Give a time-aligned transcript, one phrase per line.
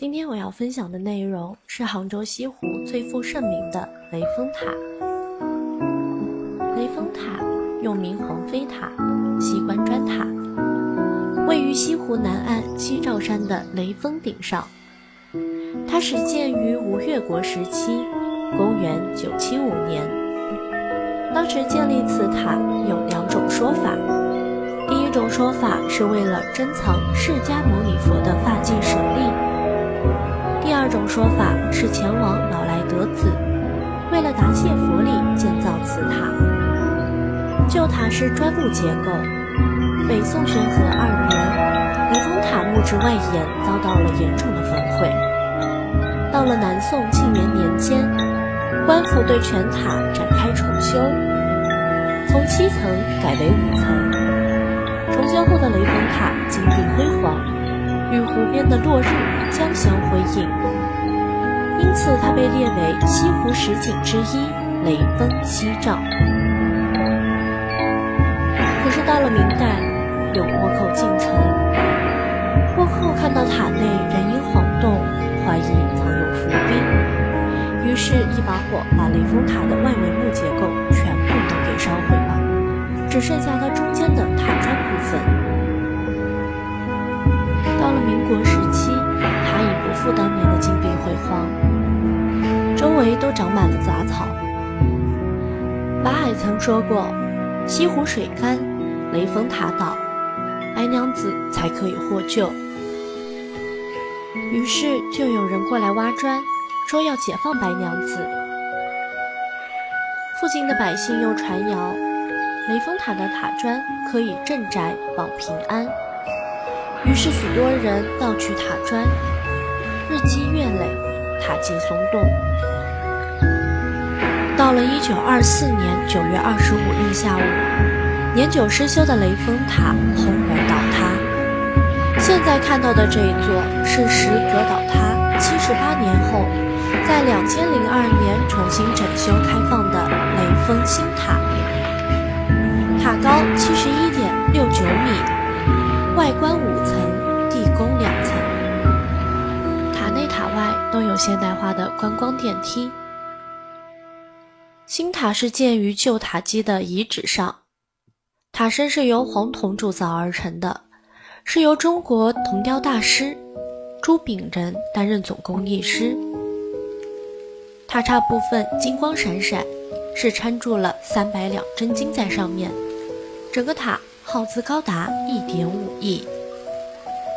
[0.00, 2.56] 今天我要分享的内容是杭州西湖
[2.86, 4.64] 最负盛名的雷峰塔。
[6.74, 7.44] 雷峰塔
[7.82, 8.90] 又名黄飞塔、
[9.38, 10.26] 西关砖塔，
[11.46, 14.66] 位于西湖南岸西照山的雷峰顶上。
[15.86, 18.02] 它始建于吴越国时期，
[18.56, 20.02] 公元975年。
[21.34, 22.54] 当时建立此塔
[22.88, 23.94] 有两种说法。
[24.88, 29.49] 第一种说法是为了珍藏释迦牟尼佛的发髻舍利。
[30.80, 33.30] 第二种说法是前往老来得子，
[34.10, 36.32] 为了答谢佛力建造此塔。
[37.68, 39.12] 旧塔是砖木结构。
[40.08, 41.36] 北宋宣和二年，
[42.14, 45.12] 雷峰塔木质外檐遭到了严重的焚毁。
[46.32, 48.00] 到了南宋庆元年间，
[48.86, 50.96] 官府对全塔展开重修，
[52.26, 52.80] 从七层
[53.22, 53.84] 改为五层。
[55.12, 57.36] 重修后的雷峰塔金碧辉煌。
[58.12, 59.04] 与湖边的落日
[59.52, 59.94] 交相
[62.16, 64.48] 它被列为西湖十景之一——
[64.84, 65.98] 雷峰西照。
[68.82, 69.76] 可是到了明代，
[70.32, 71.30] 有倭寇进城，
[72.76, 73.80] 倭寇看到塔内
[74.10, 75.00] 人影晃动，
[75.44, 75.62] 怀疑
[75.96, 76.70] 藏有伏兵，
[77.86, 82.40] 于是，一把火把雷峰塔的外围木结构全部都给烧毁了，
[83.08, 85.20] 只剩下它中间的塔砖部分。
[87.80, 91.46] 到了民国时期，塔已不复当年的金碧辉煌，
[92.80, 94.24] 周围都长满了杂草。
[96.02, 97.08] 法海曾说过
[97.68, 98.58] ：“西湖水干，
[99.12, 99.98] 雷峰塔倒，
[100.74, 102.50] 白娘子才可以获救。”
[104.50, 106.40] 于是就有人过来挖砖，
[106.88, 108.26] 说要解放白娘子。
[110.40, 111.94] 附近的百姓又传谣，
[112.70, 115.84] 雷峰塔的塔砖可以镇宅保平安。
[117.04, 119.04] 于是，许多人盗取塔砖，
[120.08, 121.09] 日积月累，
[121.40, 122.22] 塔基松动。
[124.56, 127.40] 到了一九二四年九月二十五日下午，
[128.34, 131.08] 年久失修的雷峰塔轰然倒塌。
[132.18, 136.44] 现在看到的这一座是时隔倒塌七十八年后，
[137.08, 141.39] 在两千零二年重新整修开放的雷峰新，塔
[150.40, 152.90] 塔外都有现代化的观光电梯。
[154.86, 157.54] 新塔是建于旧塔基的遗址上，
[158.50, 160.80] 塔身是由黄铜铸造而成的，
[161.44, 163.36] 是由中国铜雕大师
[164.00, 166.16] 朱炳仁担任总工艺师。
[167.86, 169.62] 塔刹部分金光闪闪，
[170.16, 172.70] 是掺注了三百两真金在上面，
[173.52, 174.00] 整个塔。
[174.22, 176.24] 耗资高达一点五亿。